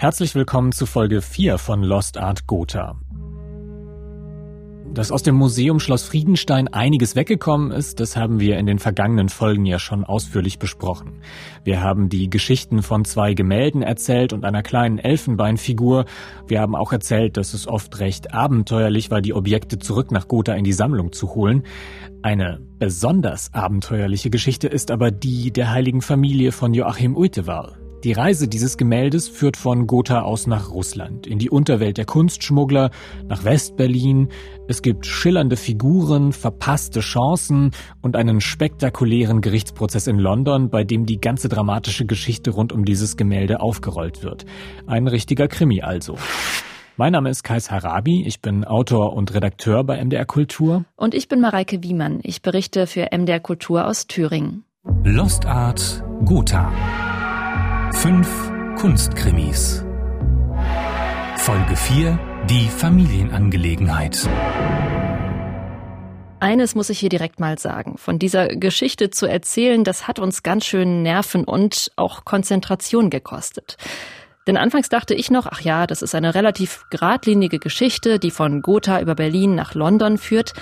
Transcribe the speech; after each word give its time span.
Herzlich 0.00 0.34
willkommen 0.34 0.72
zu 0.72 0.86
Folge 0.86 1.20
4 1.20 1.58
von 1.58 1.82
Lost 1.82 2.16
Art 2.16 2.46
Gotha. 2.46 2.98
Dass 4.94 5.12
aus 5.12 5.22
dem 5.22 5.34
Museum 5.34 5.78
Schloss 5.78 6.04
Friedenstein 6.04 6.68
einiges 6.68 7.16
weggekommen 7.16 7.70
ist, 7.70 8.00
das 8.00 8.16
haben 8.16 8.40
wir 8.40 8.56
in 8.56 8.64
den 8.64 8.78
vergangenen 8.78 9.28
Folgen 9.28 9.66
ja 9.66 9.78
schon 9.78 10.04
ausführlich 10.04 10.58
besprochen. 10.58 11.20
Wir 11.64 11.82
haben 11.82 12.08
die 12.08 12.30
Geschichten 12.30 12.82
von 12.82 13.04
zwei 13.04 13.34
Gemälden 13.34 13.82
erzählt 13.82 14.32
und 14.32 14.46
einer 14.46 14.62
kleinen 14.62 14.96
Elfenbeinfigur. 14.96 16.06
Wir 16.46 16.62
haben 16.62 16.76
auch 16.76 16.92
erzählt, 16.92 17.36
dass 17.36 17.52
es 17.52 17.68
oft 17.68 18.00
recht 18.00 18.32
abenteuerlich 18.32 19.10
war, 19.10 19.20
die 19.20 19.34
Objekte 19.34 19.78
zurück 19.78 20.12
nach 20.12 20.28
Gotha 20.28 20.54
in 20.54 20.64
die 20.64 20.72
Sammlung 20.72 21.12
zu 21.12 21.34
holen. 21.34 21.64
Eine 22.22 22.58
besonders 22.78 23.52
abenteuerliche 23.52 24.30
Geschichte 24.30 24.66
ist 24.66 24.92
aber 24.92 25.10
die 25.10 25.50
der 25.50 25.72
heiligen 25.72 26.00
Familie 26.00 26.52
von 26.52 26.72
Joachim 26.72 27.18
Uitewal. 27.18 27.79
Die 28.02 28.12
Reise 28.12 28.48
dieses 28.48 28.78
Gemäldes 28.78 29.28
führt 29.28 29.58
von 29.58 29.86
Gotha 29.86 30.22
aus 30.22 30.46
nach 30.46 30.70
Russland, 30.70 31.26
in 31.26 31.38
die 31.38 31.50
Unterwelt 31.50 31.98
der 31.98 32.06
Kunstschmuggler, 32.06 32.90
nach 33.28 33.44
Westberlin. 33.44 34.28
Es 34.68 34.80
gibt 34.80 35.04
schillernde 35.04 35.56
Figuren, 35.58 36.32
verpasste 36.32 37.00
Chancen 37.00 37.72
und 38.00 38.16
einen 38.16 38.40
spektakulären 38.40 39.42
Gerichtsprozess 39.42 40.06
in 40.06 40.18
London, 40.18 40.70
bei 40.70 40.82
dem 40.82 41.04
die 41.04 41.20
ganze 41.20 41.50
dramatische 41.50 42.06
Geschichte 42.06 42.52
rund 42.52 42.72
um 42.72 42.86
dieses 42.86 43.18
Gemälde 43.18 43.60
aufgerollt 43.60 44.22
wird. 44.22 44.46
Ein 44.86 45.06
richtiger 45.06 45.46
Krimi 45.46 45.82
also. 45.82 46.16
Mein 46.96 47.12
Name 47.12 47.28
ist 47.28 47.42
Kais 47.42 47.70
Harabi, 47.70 48.24
ich 48.26 48.40
bin 48.40 48.64
Autor 48.64 49.12
und 49.12 49.34
Redakteur 49.34 49.84
bei 49.84 50.02
MDR 50.02 50.24
Kultur. 50.24 50.86
Und 50.96 51.14
ich 51.14 51.28
bin 51.28 51.40
Mareike 51.40 51.82
Wiemann, 51.82 52.20
ich 52.22 52.40
berichte 52.40 52.86
für 52.86 53.08
MDR 53.12 53.40
Kultur 53.40 53.86
aus 53.86 54.06
Thüringen. 54.06 54.64
Lost 55.04 55.44
Art 55.44 56.02
Gotha. 56.24 56.72
Fünf 57.92 58.50
Kunstkrimis. 58.76 59.84
Folge 61.36 61.76
4 61.76 62.18
Die 62.48 62.68
Familienangelegenheit. 62.68 64.28
Eines 66.38 66.74
muss 66.74 66.88
ich 66.88 66.98
hier 66.98 67.08
direkt 67.08 67.40
mal 67.40 67.58
sagen. 67.58 67.98
Von 67.98 68.18
dieser 68.18 68.48
Geschichte 68.48 69.10
zu 69.10 69.26
erzählen, 69.26 69.84
das 69.84 70.08
hat 70.08 70.18
uns 70.18 70.42
ganz 70.42 70.64
schön 70.64 71.02
Nerven 71.02 71.44
und 71.44 71.90
auch 71.96 72.24
Konzentration 72.24 73.10
gekostet. 73.10 73.76
Denn 74.46 74.56
anfangs 74.56 74.88
dachte 74.88 75.14
ich 75.14 75.30
noch, 75.30 75.46
ach 75.46 75.60
ja, 75.60 75.86
das 75.86 76.00
ist 76.00 76.14
eine 76.14 76.34
relativ 76.34 76.84
geradlinige 76.90 77.58
Geschichte, 77.58 78.18
die 78.18 78.30
von 78.30 78.62
Gotha 78.62 79.00
über 79.00 79.14
Berlin 79.14 79.54
nach 79.54 79.74
London 79.74 80.16
führt. 80.16 80.54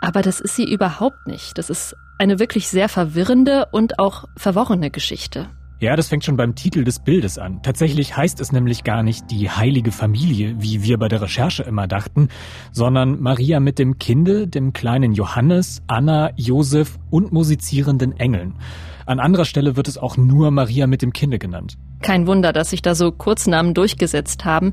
Aber 0.00 0.20
das 0.20 0.40
ist 0.40 0.56
sie 0.56 0.70
überhaupt 0.70 1.26
nicht. 1.26 1.56
Das 1.56 1.70
ist 1.70 1.96
eine 2.18 2.38
wirklich 2.38 2.68
sehr 2.68 2.88
verwirrende 2.88 3.68
und 3.70 3.98
auch 3.98 4.24
verworrene 4.36 4.90
Geschichte. 4.90 5.48
Ja, 5.84 5.96
das 5.96 6.08
fängt 6.08 6.24
schon 6.24 6.38
beim 6.38 6.54
Titel 6.54 6.82
des 6.82 6.98
Bildes 6.98 7.36
an. 7.36 7.60
Tatsächlich 7.62 8.16
heißt 8.16 8.40
es 8.40 8.52
nämlich 8.52 8.84
gar 8.84 9.02
nicht 9.02 9.30
die 9.30 9.50
heilige 9.50 9.92
Familie, 9.92 10.54
wie 10.58 10.82
wir 10.82 10.96
bei 10.96 11.08
der 11.08 11.20
Recherche 11.20 11.62
immer 11.62 11.86
dachten, 11.86 12.30
sondern 12.72 13.20
Maria 13.20 13.60
mit 13.60 13.78
dem 13.78 13.98
Kinde, 13.98 14.48
dem 14.48 14.72
kleinen 14.72 15.12
Johannes, 15.12 15.82
Anna, 15.86 16.30
Josef 16.36 16.98
und 17.10 17.32
musizierenden 17.32 18.18
Engeln. 18.18 18.54
An 19.04 19.20
anderer 19.20 19.44
Stelle 19.44 19.76
wird 19.76 19.86
es 19.86 19.98
auch 19.98 20.16
nur 20.16 20.50
Maria 20.50 20.86
mit 20.86 21.02
dem 21.02 21.12
Kinde 21.12 21.38
genannt. 21.38 21.76
Kein 22.00 22.26
Wunder, 22.26 22.54
dass 22.54 22.70
sich 22.70 22.80
da 22.80 22.94
so 22.94 23.12
Kurznamen 23.12 23.74
durchgesetzt 23.74 24.46
haben. 24.46 24.72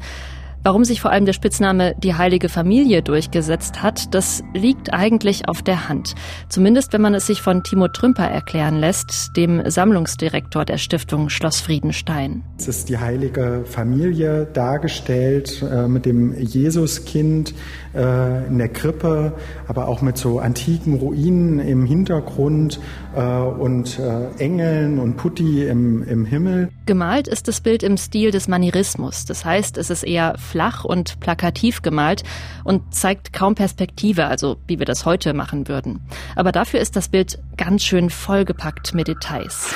Warum 0.64 0.86
sich 0.86 1.02
vor 1.02 1.10
allem 1.10 1.26
der 1.26 1.34
Spitzname 1.34 1.96
die 1.98 2.14
heilige 2.14 2.48
Familie 2.48 3.02
durchgesetzt 3.02 3.82
hat, 3.82 4.14
das 4.14 4.44
liegt 4.54 4.94
eigentlich 4.94 5.50
auf 5.50 5.64
der 5.64 5.90
Hand. 5.90 6.14
Zumindest 6.50 6.94
wenn 6.94 7.02
man 7.02 7.16
es 7.16 7.26
sich 7.26 7.42
von 7.42 7.64
Timo 7.64 7.88
Trümper 7.88 8.28
erklären 8.28 8.80
lässt, 8.80 9.32
dem 9.36 9.68
Sammlungsdirektor 9.68 10.64
der 10.64 10.78
Stiftung 10.78 11.30
Schloss 11.30 11.62
Friedenstein. 11.62 12.44
Es 12.60 12.68
ist 12.68 12.90
die 12.90 13.00
heilige 13.00 13.64
Familie 13.66 14.46
dargestellt 14.54 15.64
äh, 15.64 15.88
mit 15.88 16.06
dem 16.06 16.38
Jesuskind 16.38 17.56
äh, 17.96 18.48
in 18.48 18.58
der 18.58 18.70
Krippe, 18.70 19.34
aber 19.68 19.88
auch 19.88 20.02
mit 20.02 20.18
so 20.18 20.40
antiken 20.40 20.96
Ruinen 20.96 21.60
im 21.60 21.86
Hintergrund 21.86 22.80
äh, 23.16 23.22
und 23.22 24.00
äh, 24.00 24.28
Engeln 24.38 25.00
und 25.00 25.18
Putti 25.18 25.66
im, 25.66 26.04
im 26.04 26.26
Himmel. 26.26 26.70
Gemalt 26.86 27.28
ist 27.28 27.48
das 27.48 27.62
Bild 27.62 27.84
im 27.84 27.98
Stil 27.98 28.32
des 28.32 28.48
Manierismus. 28.48 29.26
Das 29.26 29.46
heißt, 29.46 29.78
es 29.78 29.90
ist 29.90 30.04
eher 30.04 30.36
flach 30.38 30.84
und 30.84 31.20
plakativ 31.20 31.82
gemalt 31.82 32.24
und 32.64 32.94
zeigt 32.94 33.34
kaum 33.34 33.56
Perspektive, 33.56 34.26
also 34.26 34.58
wie 34.68 34.80
wir 34.80 34.86
das 34.86 35.06
heute 35.06 35.34
machen 35.34 35.68
würden. 35.68 36.02
Aber 36.36 36.52
dafür 36.52 36.80
ist 36.80 36.96
das 36.96 37.10
Bild 37.10 37.40
ganz 37.58 37.84
schön 37.84 38.10
vollgepackt 38.10 38.94
mit 38.94 39.08
Details. 39.08 39.74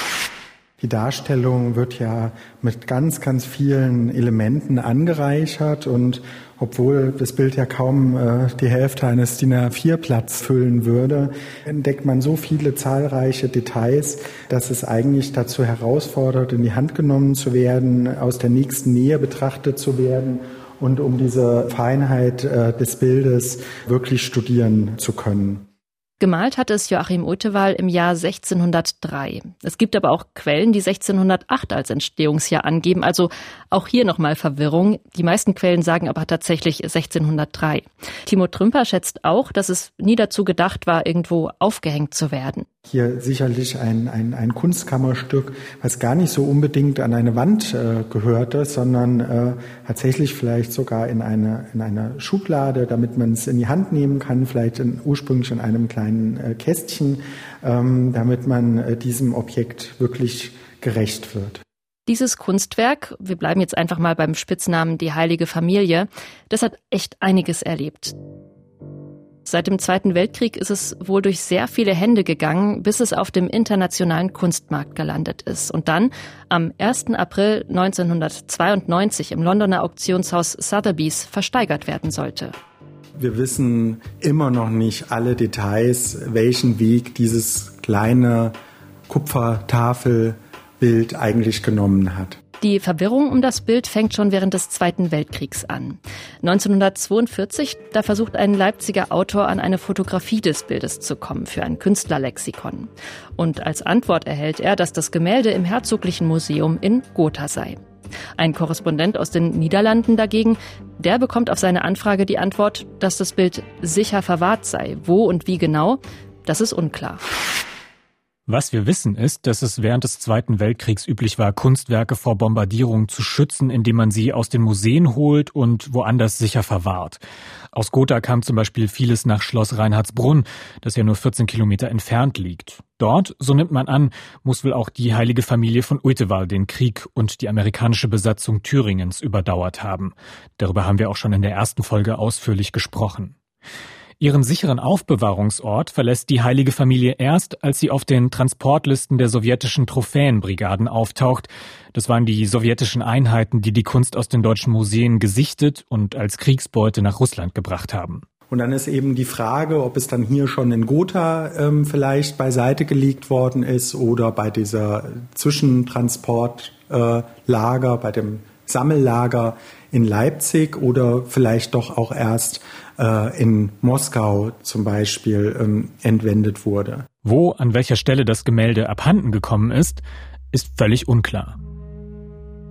Die 0.81 0.90
Darstellung 0.90 1.78
wird 1.78 2.00
ja 2.00 2.34
mit 2.62 2.86
ganz, 2.86 3.22
ganz 3.22 3.46
vielen 3.46 4.13
Elementen 4.13 4.78
angereichert 4.78 5.88
und 5.88 6.22
obwohl 6.59 7.13
das 7.18 7.31
Bild 7.31 7.56
ja 7.56 7.66
kaum 7.66 8.18
äh, 8.18 8.47
die 8.59 8.68
Hälfte 8.68 9.08
eines 9.08 9.38
DIN 9.38 9.53
A4-Platz 9.53 10.41
füllen 10.41 10.84
würde, 10.84 11.31
entdeckt 11.64 12.03
man 12.03 12.22
so 12.22 12.35
viele 12.35 12.75
zahlreiche 12.75 13.47
Details, 13.47 14.18
dass 14.50 14.69
es 14.69 14.84
eigentlich 14.84 15.31
dazu 15.31 15.64
herausfordert, 15.64 16.52
in 16.52 16.62
die 16.62 16.74
Hand 16.74 16.94
genommen 16.94 17.35
zu 17.35 17.53
werden, 17.53 18.08
aus 18.18 18.38
der 18.38 18.50
nächsten 18.50 18.91
Nähe 18.91 19.18
betrachtet 19.18 19.80
zu 19.80 19.97
werden 19.97 20.40
und 20.81 21.00
um 21.00 21.18
diese 21.18 21.69
Feinheit 21.69 22.44
äh, 22.44 22.78
des 22.78 22.97
Bildes 22.97 23.59
wirklich 23.88 24.25
studieren 24.25 24.97
zu 24.97 25.14
können. 25.14 25.65
Gemalt 26.18 26.58
hat 26.58 26.70
es 26.70 26.90
Joachim 26.90 27.26
Utewal 27.26 27.74
im 27.74 27.90
Jahr 27.90 28.12
1603. 28.12 29.42
Es 29.64 29.78
gibt 29.78 29.98
aber 29.98 30.12
auch 30.12 30.28
Quellen, 30.34 30.72
die 30.72 30.80
1608 30.80 31.74
als 31.74 31.90
Entstehungsjahr 31.90 32.64
angeben, 32.64 33.03
also 33.03 33.30
auch 33.70 33.88
hier 33.88 34.06
nochmal 34.06 34.36
Verwirrung. 34.36 35.00
Die 35.18 35.24
meisten 35.24 35.56
Quellen 35.56 35.81
sagen 35.81 36.08
aber 36.08 36.26
tatsächlich 36.26 36.81
1603. 36.86 37.84
Timo 38.26 38.48
Trümper 38.48 38.86
schätzt 38.86 39.26
auch, 39.26 39.52
dass 39.52 39.68
es 39.68 39.92
nie 39.98 40.16
dazu 40.16 40.46
gedacht 40.46 40.88
war, 40.88 41.06
irgendwo 41.06 41.52
aufgehängt 41.59 42.14
zu 42.14 42.32
werden 42.32 42.66
hier 42.85 43.19
sicherlich 43.19 43.79
ein, 43.79 44.07
ein, 44.07 44.34
ein 44.34 44.53
Kunstkammerstück, 44.53 45.53
was 45.81 46.00
gar 46.00 46.16
nicht 46.16 46.31
so 46.31 46.44
unbedingt 46.44 47.00
an 47.00 47.13
eine 47.13 47.35
Wand 47.35 47.73
äh, 47.73 48.03
gehörte, 48.09 48.66
sondern 48.66 49.19
äh, 49.19 49.53
tatsächlich 49.88 50.34
vielleicht 50.34 50.72
sogar 50.72 51.07
in 51.07 51.22
eine, 51.22 51.66
in 51.73 51.81
eine 51.81 52.13
Schublade, 52.19 52.85
damit 52.85 53.18
man 53.18 53.34
es 53.34 53.47
in 53.47 53.57
die 53.57 53.68
Hand 53.68 53.91
nehmen 53.91 54.19
kann, 54.19 54.46
vielleicht 54.46 54.79
in, 54.79 55.01
ursprünglich 55.03 55.51
in 55.51 55.59
einem 55.59 55.88
kleinen 55.88 56.38
äh, 56.38 56.53
Kästchen, 56.56 57.23
ähm, 57.63 58.13
damit 58.13 58.47
man 58.47 58.78
äh, 58.78 58.96
diesem 58.96 59.34
Objekt 59.34 60.00
wirklich 60.00 60.52
gerecht 60.81 61.35
wird. 61.35 61.62
Dieses 62.07 62.38
Kunstwerk, 62.38 63.16
wir 63.19 63.35
bleiben 63.35 63.62
jetzt 63.62 63.75
einfach 63.75 63.97
mal 63.97 64.16
beim 64.16 64.35
Spitznamen 64.35 65.00
Die 65.00 65.13
Heilige 65.13 65.47
Familie, 65.47 66.07
das 66.50 66.62
hat 66.62 66.78
echt 66.91 67.19
einiges 67.19 67.63
erlebt. 67.63 68.16
Seit 69.47 69.67
dem 69.67 69.78
Zweiten 69.78 70.16
Weltkrieg 70.16 70.57
ist 70.57 70.72
es 70.72 70.97
wohl 71.00 71.22
durch 71.22 71.39
sehr 71.39 71.67
viele 71.67 71.94
Hände 71.94 72.23
gegangen, 72.23 72.81
bis 72.81 73.00
es 73.00 73.13
auf 73.13 73.29
dem 73.29 73.47
internationalen 73.47 74.33
Kunstmarkt 74.33 74.95
gelandet 74.95 75.44
ist 75.44 75.69
und 75.69 75.88
dann 75.88 76.09
am 76.50 76.73
1. 76.79 77.13
April 77.13 77.63
1992 77.69 79.31
im 79.31 79.44
Londoner 79.44 79.84
Auktionshaus 79.84 80.53
Sotheby's 80.53 81.25
versteigert 81.25 81.85
werden 81.85 82.09
sollte. 82.09 82.53
Wir 83.19 83.38
wissen 83.38 84.01
immer 84.19 84.50
noch 84.50 84.72
nicht 84.72 85.11
alle 85.11 85.35
Details, 85.35 86.17
welchen 86.25 86.79
Weg 86.79 87.13
dieses 87.13 87.78
kleine 87.84 88.51
Kupfertafelbild 89.09 91.16
eigentlich 91.16 91.61
genommen 91.61 92.17
hat. 92.17 92.39
Die 92.66 92.80
Verwirrung 92.80 93.30
um 93.30 93.44
das 93.44 93.62
Bild 93.62 93.86
fängt 93.86 94.16
schon 94.16 94.31
während 94.31 94.56
des 94.56 94.72
Zweiten 94.72 95.12
Weltkriegs 95.12 95.66
an. 95.66 96.00
1942, 96.42 97.78
da 97.94 98.02
versucht 98.02 98.36
ein 98.36 98.56
Leipziger 98.56 99.12
Autor 99.12 99.48
an 99.50 99.59
eine 99.59 99.78
Fotografie 99.78 100.42
des 100.42 100.64
Bildes 100.64 101.00
zu 101.00 101.16
kommen 101.16 101.46
für 101.46 101.62
ein 101.62 101.78
Künstlerlexikon. 101.78 102.88
Und 103.36 103.64
als 103.64 103.84
Antwort 103.84 104.26
erhält 104.26 104.59
er, 104.59 104.76
dass 104.76 104.94
das 104.94 105.12
Gemälde 105.12 105.52
im 105.52 105.64
Herzoglichen 105.64 106.28
Museum 106.28 106.80
in 106.81 107.03
Gotha 107.14 107.48
sei. 107.48 107.76
Ein 108.36 108.56
Korrespondent 108.56 109.20
aus 109.20 109.30
den 109.30 109.52
Niederlanden 109.52 110.18
dagegen, 110.18 110.58
der 110.97 111.20
bekommt 111.20 111.52
auf 111.52 111.59
seine 111.59 111.84
Anfrage 111.84 112.26
die 112.26 112.40
Antwort, 112.40 112.88
dass 112.97 113.18
das 113.18 113.34
Bild 113.34 113.61
sicher 113.84 114.23
verwahrt 114.23 114.66
sei. 114.66 114.97
Wo 115.03 115.26
und 115.26 115.46
wie 115.46 115.59
genau, 115.59 116.00
das 116.47 116.61
ist 116.61 116.73
unklar. 116.73 117.20
Was 118.47 118.72
wir 118.72 118.86
wissen 118.86 119.16
ist, 119.16 119.47
dass 119.47 119.64
es 119.64 119.82
während 119.82 120.03
des 120.03 120.20
Zweiten 120.20 120.59
Weltkriegs 120.59 121.08
üblich 121.08 121.40
war, 121.40 121.52
Kunstwerke 121.52 122.16
vor 122.16 122.38
Bombardierungen 122.38 123.08
zu 123.08 123.24
schützen, 123.24 123.72
indem 123.72 123.96
man 123.96 124.12
sie 124.12 124.34
aus 124.34 124.50
den 124.50 124.62
Museen 124.62 125.16
holt 125.16 125.50
und 125.56 125.92
woanders 125.96 126.38
sicher 126.38 126.62
verwahrt. 126.62 127.18
Aus 127.72 127.90
Gotha 127.90 128.22
kam 128.22 128.44
zum 128.44 128.56
Beispiel 128.56 128.88
vieles 128.88 129.26
nach 129.26 129.42
Schloss 129.42 129.80
Reinhardsbrunn, 129.80 130.44
das 130.82 130.96
ja 130.96 131.03
nur 131.03 131.16
14 131.16 131.47
Kilometer 131.47 131.90
entfernt 131.90 132.38
liegt. 132.38 132.84
Dort, 133.00 133.36
so 133.40 133.56
nimmt 133.56 133.72
man 133.72 133.88
an, 133.88 134.12
muss 134.44 134.64
wohl 134.64 134.74
auch 134.74 134.90
die 134.90 135.16
heilige 135.16 135.42
Familie 135.42 135.82
von 135.82 136.00
Uitewal 136.03 136.46
den 136.46 136.68
Krieg 136.68 137.08
und 137.16 137.42
die 137.42 137.50
amerikanische 137.50 138.09
Besatzung 138.09 138.62
Thüringens 138.62 139.22
überdauert 139.22 139.82
haben. 139.82 140.14
Darüber 140.58 140.86
haben 140.86 141.00
wir 141.00 141.09
auch 141.09 141.16
schon 141.16 141.34
in 141.34 141.42
der 141.42 141.53
ersten 141.53 141.82
Folge 141.82 142.20
ausführlich 142.20 142.72
gesprochen. 142.72 143.38
Ihren 144.17 144.44
sicheren 144.44 144.79
Aufbewahrungsort 144.79 145.90
verlässt 145.90 146.29
die 146.29 146.41
heilige 146.41 146.72
Familie 146.72 147.16
erst, 147.17 147.66
als 147.66 147.79
sie 147.79 147.91
auf 147.91 148.06
den 148.06 148.32
Transportlisten 148.32 149.17
der 149.17 149.28
sowjetischen 149.28 149.88
Trophäenbrigaden 149.88 150.88
auftaucht. 150.88 151.50
Das 151.91 152.08
waren 152.08 152.26
die 152.26 152.46
sowjetischen 152.46 153.02
Einheiten, 153.02 153.62
die 153.62 153.73
die 153.73 153.84
Kunst 153.84 154.16
aus 154.16 154.29
den 154.29 154.41
deutschen 154.41 154.72
Museen 154.72 155.20
gesichtet 155.20 155.84
und 155.90 156.16
als 156.16 156.38
Kriegsbeute 156.38 157.02
nach 157.02 157.20
Russland 157.20 157.53
gebracht 157.56 157.94
haben. 157.94 158.22
Und 158.50 158.59
dann 158.59 158.72
ist 158.72 158.88
eben 158.88 159.16
die 159.16 159.26
Frage, 159.26 159.84
ob 159.84 159.97
es 159.97 160.08
dann 160.08 160.23
hier 160.23 160.47
schon 160.47 160.72
in 160.72 160.85
Gotha 160.85 161.52
ähm, 161.58 161.85
vielleicht 161.85 162.38
beiseite 162.38 162.85
gelegt 162.85 163.29
worden 163.29 163.64
ist 163.64 163.96
oder 163.96 164.32
bei 164.32 164.50
dieser 164.50 165.09
Zwischentransportlager, 165.34 167.94
äh, 167.94 167.97
bei 167.97 168.14
dem 168.14 168.40
Sammellager 168.66 169.58
in 169.91 170.03
Leipzig 170.03 170.78
oder 170.78 171.23
vielleicht 171.26 171.73
doch 171.73 171.97
auch 171.97 172.11
erst 172.11 172.59
äh, 172.97 173.42
in 173.42 173.72
Moskau 173.82 174.52
zum 174.62 174.84
Beispiel 174.84 175.56
ähm, 175.59 175.90
entwendet 176.02 176.66
wurde. 176.66 177.06
Wo, 177.24 177.52
an 177.52 177.74
welcher 177.74 177.96
Stelle 177.96 178.26
das 178.26 178.46
Gemälde 178.46 178.90
abhanden 178.90 179.32
gekommen 179.32 179.72
ist, 179.72 180.02
ist 180.52 180.70
völlig 180.78 181.08
unklar. 181.08 181.59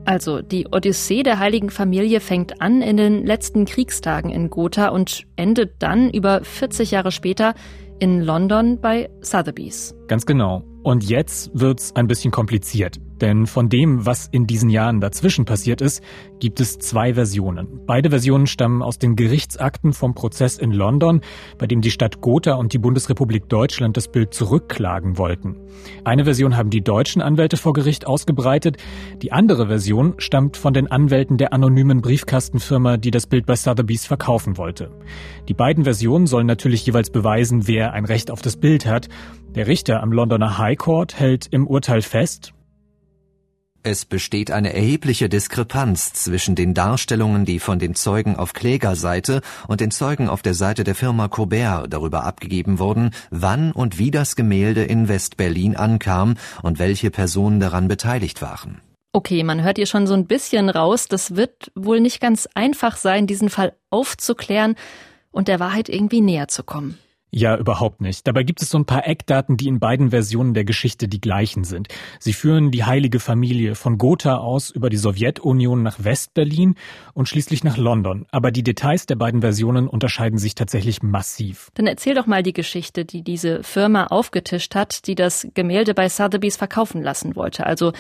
Also 0.07 0.43
die 0.43 0.67
Odyssee 0.71 1.23
der 1.23 1.39
heiligen 1.39 1.71
Familie 1.71 2.21
fängt 2.21 2.61
an 2.61 2.83
in 2.83 2.97
den 2.97 3.25
letzten 3.25 3.65
Kriegstagen 3.65 4.31
in 4.31 4.51
Gotha 4.51 4.89
und 4.89 5.25
endet 5.37 5.83
dann 5.83 6.11
über 6.11 6.45
40 6.45 6.91
Jahre 6.91 7.11
später 7.11 7.55
in 8.01 8.21
London 8.21 8.81
bei 8.81 9.09
Sotheby's. 9.21 9.95
Ganz 10.09 10.27
genau. 10.27 10.63
Und 10.83 11.09
jetzt 11.09 11.51
wird's 11.55 11.97
ein 11.97 12.07
bisschen 12.07 12.31
kompliziert. 12.31 13.01
Denn 13.25 13.47
von 13.47 13.71
dem, 13.71 14.05
was 14.05 14.29
in 14.31 14.47
diesen 14.47 14.69
Jahren 14.69 15.01
dazwischen 15.01 15.47
passiert 15.47 15.81
ist, 15.81 16.03
gibt 16.41 16.61
es 16.61 16.79
zwei 16.79 17.15
Versionen. 17.15 17.81
Beide 17.87 18.11
Versionen 18.11 18.47
stammen 18.47 18.83
aus 18.83 18.99
den 18.99 19.17
Gerichtsakten 19.17 19.95
vom 19.95 20.15
Prozess 20.15 20.59
in 20.59 20.73
London, 20.73 21.23
bei 21.57 21.67
dem 21.67 21.81
die 21.81 21.91
Stadt 21.91 22.21
Gotha 22.21 22.53
und 22.53 22.75
die 22.75 22.79
Bundesrepublik 22.79 23.49
Deutschland 23.49 23.97
das 23.97 24.09
Bild 24.09 24.35
zurückklagen 24.35 25.17
wollten. 25.17 25.57
Eine 26.05 26.25
Version 26.25 26.55
haben 26.59 26.69
die 26.69 26.83
deutschen 26.83 27.23
Anwälte 27.23 27.57
vor 27.57 27.73
Gericht 27.73 28.07
ausgebreitet, 28.07 28.77
die 29.23 29.33
andere 29.33 29.69
Version 29.69 30.13
stammt 30.19 30.59
von 30.59 30.75
den 30.75 30.91
Anwälten 30.91 31.39
der 31.39 31.55
anonymen 31.55 32.03
Briefkastenfirma, 32.03 32.99
die 32.99 33.11
das 33.11 33.27
Bild 33.27 33.47
bei 33.47 33.57
Sotheby's 33.57 34.05
verkaufen 34.05 34.59
wollte. 34.59 34.91
Die 35.49 35.55
beiden 35.55 35.85
Versionen 35.85 36.27
sollen 36.27 36.47
natürlich 36.47 36.85
jeweils 36.85 37.09
beweisen, 37.09 37.67
wer 37.67 37.95
ein 37.95 38.05
Recht 38.05 38.31
auf 38.31 38.43
das 38.43 38.59
Bild 38.59 38.85
hat. 38.85 39.09
Der 39.55 39.67
Richter 39.67 40.03
am 40.03 40.13
Londoner 40.13 40.59
High 40.59 40.77
Court 40.77 41.19
hält 41.19 41.47
im 41.47 41.67
Urteil 41.67 42.03
fest, 42.03 42.53
es 43.85 44.07
besteht 44.07 44.51
eine 44.51 44.73
erhebliche 44.73 45.29
Diskrepanz 45.29 46.15
zwischen 46.15 46.55
den 46.55 46.73
Darstellungen, 46.73 47.45
die 47.45 47.59
von 47.59 47.79
den 47.79 47.95
Zeugen 47.95 48.37
auf 48.37 48.55
Klägerseite 48.55 49.43
und 49.69 49.83
den 49.83 49.91
Zeugen 49.91 50.29
auf 50.29 50.41
der 50.41 50.55
Seite 50.55 50.85
der 50.85 50.95
Firma 50.95 51.29
Colbert 51.29 51.93
darüber 51.93 52.25
abgegeben 52.25 52.79
wurden, 52.79 53.11
wann 53.31 53.73
und 53.73 53.99
wie 53.99 54.11
das 54.11 54.37
Gemälde 54.37 54.85
in 54.85 55.09
West-Berlin 55.09 55.77
ankam 55.77 56.37
und 56.63 56.79
welche 56.79 57.11
Personen 57.11 57.61
daran 57.61 57.87
beteiligt 57.87 58.41
waren. 58.41 58.81
Okay, 59.13 59.45
man 59.45 59.63
hört 59.63 59.77
hier 59.77 59.87
schon 59.87 60.07
so 60.07 60.15
ein 60.15 60.27
bisschen 60.27 60.71
raus, 60.71 61.07
das 61.07 61.37
wird 61.37 61.71
wohl 61.75 62.01
nicht 62.01 62.21
ganz 62.21 62.49
einfach 62.55 62.97
sein, 62.97 63.27
diesen 63.27 63.51
Fall 63.51 63.75
aufzuklären 63.91 64.77
und 65.31 65.47
der 65.47 65.61
Wahrheit 65.61 65.91
irgendwie 65.91 66.23
näher 66.23 66.49
zu 66.49 66.63
kommen. 66.63 66.99
Ja, 67.37 67.57
überhaupt 67.57 68.01
nicht. 68.01 68.29
Dabei 68.29 68.45
gibt 68.45 68.63
es 68.63 68.71
so 68.71 68.79
ein 68.79 68.85
paar 68.85 69.09
Eckdaten, 69.09 69.57
die 69.57 69.67
in 69.67 69.81
beiden 69.81 70.11
Versionen 70.11 70.55
der 70.55 70.65
Geschichte 70.65 71.09
die 71.09 71.21
gleichen 71.21 71.65
sind. 71.65 71.89
Sie 72.21 72.33
führen 72.33 72.71
die 72.71 72.85
heilige 72.85 73.19
Familie 73.19 73.75
von 73.75 73.99
Gotha 73.99 74.37
aus 74.37 74.71
über 74.71 74.89
die 74.89 74.97
Sowjetunion 74.97 75.83
nach 75.83 76.05
Westberlin 76.05 76.77
und 77.13 77.29
schließlich 77.29 77.65
nach 77.65 77.77
London. 77.77 78.27
Aber 78.31 78.53
die 78.53 78.63
Details 78.63 79.07
der 79.07 79.17
beiden 79.17 79.41
Versionen 79.41 79.89
unterscheiden 79.89 80.39
sich 80.39 80.55
tatsächlich 80.55 81.03
massiv. 81.03 81.73
Dann 81.75 81.89
erzähl 81.89 82.15
doch 82.15 82.27
mal 82.27 82.45
die 82.45 82.53
Geschichte, 82.53 83.05
die 83.05 83.23
diese 83.23 83.65
Firma 83.65 84.07
aufgetischt 84.07 84.77
hat, 84.77 85.09
die 85.09 85.17
das 85.17 85.49
Gemälde 85.55 85.93
bei 85.93 86.09
Sotheby's 86.09 86.57
verkaufen 86.57 87.03
lassen 87.03 87.35
wollte. 87.35 87.67
Also 87.67 87.93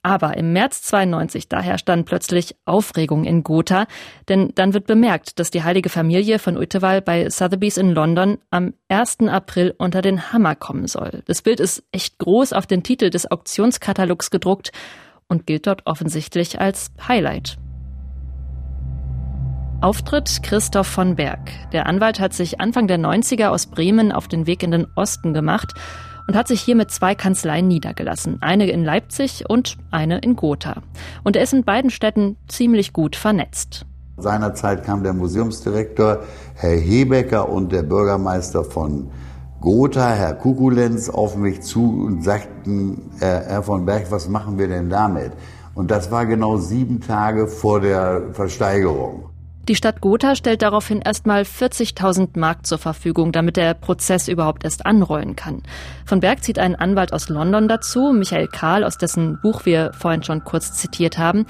Aber 0.06 0.36
im 0.36 0.52
März 0.52 0.82
92, 0.82 1.48
da 1.48 1.60
herrscht 1.60 1.88
dann 1.88 2.04
plötzlich 2.04 2.54
Aufregung 2.64 3.24
in 3.24 3.42
Gotha, 3.42 3.88
denn 4.28 4.52
dann 4.54 4.72
wird 4.72 4.86
bemerkt, 4.86 5.40
dass 5.40 5.50
die 5.50 5.64
heilige 5.64 5.88
Familie 5.88 6.38
von 6.38 6.56
Uetewal 6.56 7.02
bei 7.02 7.28
Sotheby's 7.28 7.76
in 7.76 7.90
London 7.90 8.38
am 8.50 8.74
1. 8.88 9.22
April 9.26 9.74
unter 9.78 10.02
den 10.02 10.32
Hammer 10.32 10.54
kommen 10.54 10.86
soll. 10.86 11.24
Das 11.26 11.42
Bild 11.42 11.58
ist 11.58 11.82
echt 11.90 12.20
groß 12.20 12.52
auf 12.52 12.68
den 12.68 12.84
Titel 12.84 13.10
des 13.10 13.28
Auktionskatalogs 13.28 14.30
gedruckt 14.30 14.70
und 15.26 15.44
gilt 15.44 15.66
dort 15.66 15.82
offensichtlich 15.86 16.60
als 16.60 16.92
Highlight. 17.08 17.56
Auftritt 19.80 20.44
Christoph 20.44 20.86
von 20.86 21.16
Berg. 21.16 21.50
Der 21.72 21.86
Anwalt 21.86 22.20
hat 22.20 22.32
sich 22.32 22.60
Anfang 22.60 22.86
der 22.86 23.00
90er 23.00 23.48
aus 23.48 23.66
Bremen 23.66 24.12
auf 24.12 24.28
den 24.28 24.46
Weg 24.46 24.62
in 24.62 24.70
den 24.70 24.86
Osten 24.94 25.34
gemacht 25.34 25.74
und 26.26 26.36
hat 26.36 26.48
sich 26.48 26.60
hier 26.60 26.76
mit 26.76 26.90
zwei 26.90 27.14
Kanzleien 27.14 27.68
niedergelassen. 27.68 28.38
Eine 28.40 28.68
in 28.68 28.84
Leipzig 28.84 29.44
und 29.48 29.76
eine 29.90 30.18
in 30.18 30.36
Gotha. 30.36 30.82
Und 31.24 31.36
er 31.36 31.42
ist 31.42 31.52
in 31.52 31.64
beiden 31.64 31.90
Städten 31.90 32.36
ziemlich 32.48 32.92
gut 32.92 33.16
vernetzt. 33.16 33.86
Seinerzeit 34.18 34.82
kam 34.82 35.02
der 35.02 35.12
Museumsdirektor 35.12 36.20
Herr 36.54 36.76
Hebecker 36.76 37.48
und 37.48 37.70
der 37.70 37.82
Bürgermeister 37.82 38.64
von 38.64 39.10
Gotha, 39.60 40.10
Herr 40.10 40.34
Kukulenz, 40.34 41.08
auf 41.08 41.36
mich 41.36 41.60
zu 41.62 42.04
und 42.06 42.24
sagten, 42.24 43.10
Herr 43.18 43.62
von 43.62 43.84
Berg, 43.84 44.10
was 44.10 44.28
machen 44.28 44.58
wir 44.58 44.68
denn 44.68 44.88
damit? 44.88 45.32
Und 45.74 45.90
das 45.90 46.10
war 46.10 46.24
genau 46.24 46.56
sieben 46.56 47.00
Tage 47.00 47.46
vor 47.46 47.80
der 47.80 48.32
Versteigerung. 48.32 49.28
Die 49.68 49.74
Stadt 49.74 50.00
Gotha 50.00 50.36
stellt 50.36 50.62
daraufhin 50.62 51.00
erstmal 51.00 51.42
40.000 51.42 52.38
Mark 52.38 52.64
zur 52.64 52.78
Verfügung, 52.78 53.32
damit 53.32 53.56
der 53.56 53.74
Prozess 53.74 54.28
überhaupt 54.28 54.62
erst 54.62 54.86
anrollen 54.86 55.34
kann. 55.34 55.62
Von 56.04 56.20
Berg 56.20 56.44
zieht 56.44 56.60
ein 56.60 56.76
Anwalt 56.76 57.12
aus 57.12 57.28
London 57.28 57.66
dazu, 57.66 58.12
Michael 58.12 58.46
Karl, 58.46 58.84
aus 58.84 58.96
dessen 58.96 59.40
Buch 59.42 59.66
wir 59.66 59.92
vorhin 59.92 60.22
schon 60.22 60.44
kurz 60.44 60.74
zitiert 60.74 61.18
haben. 61.18 61.46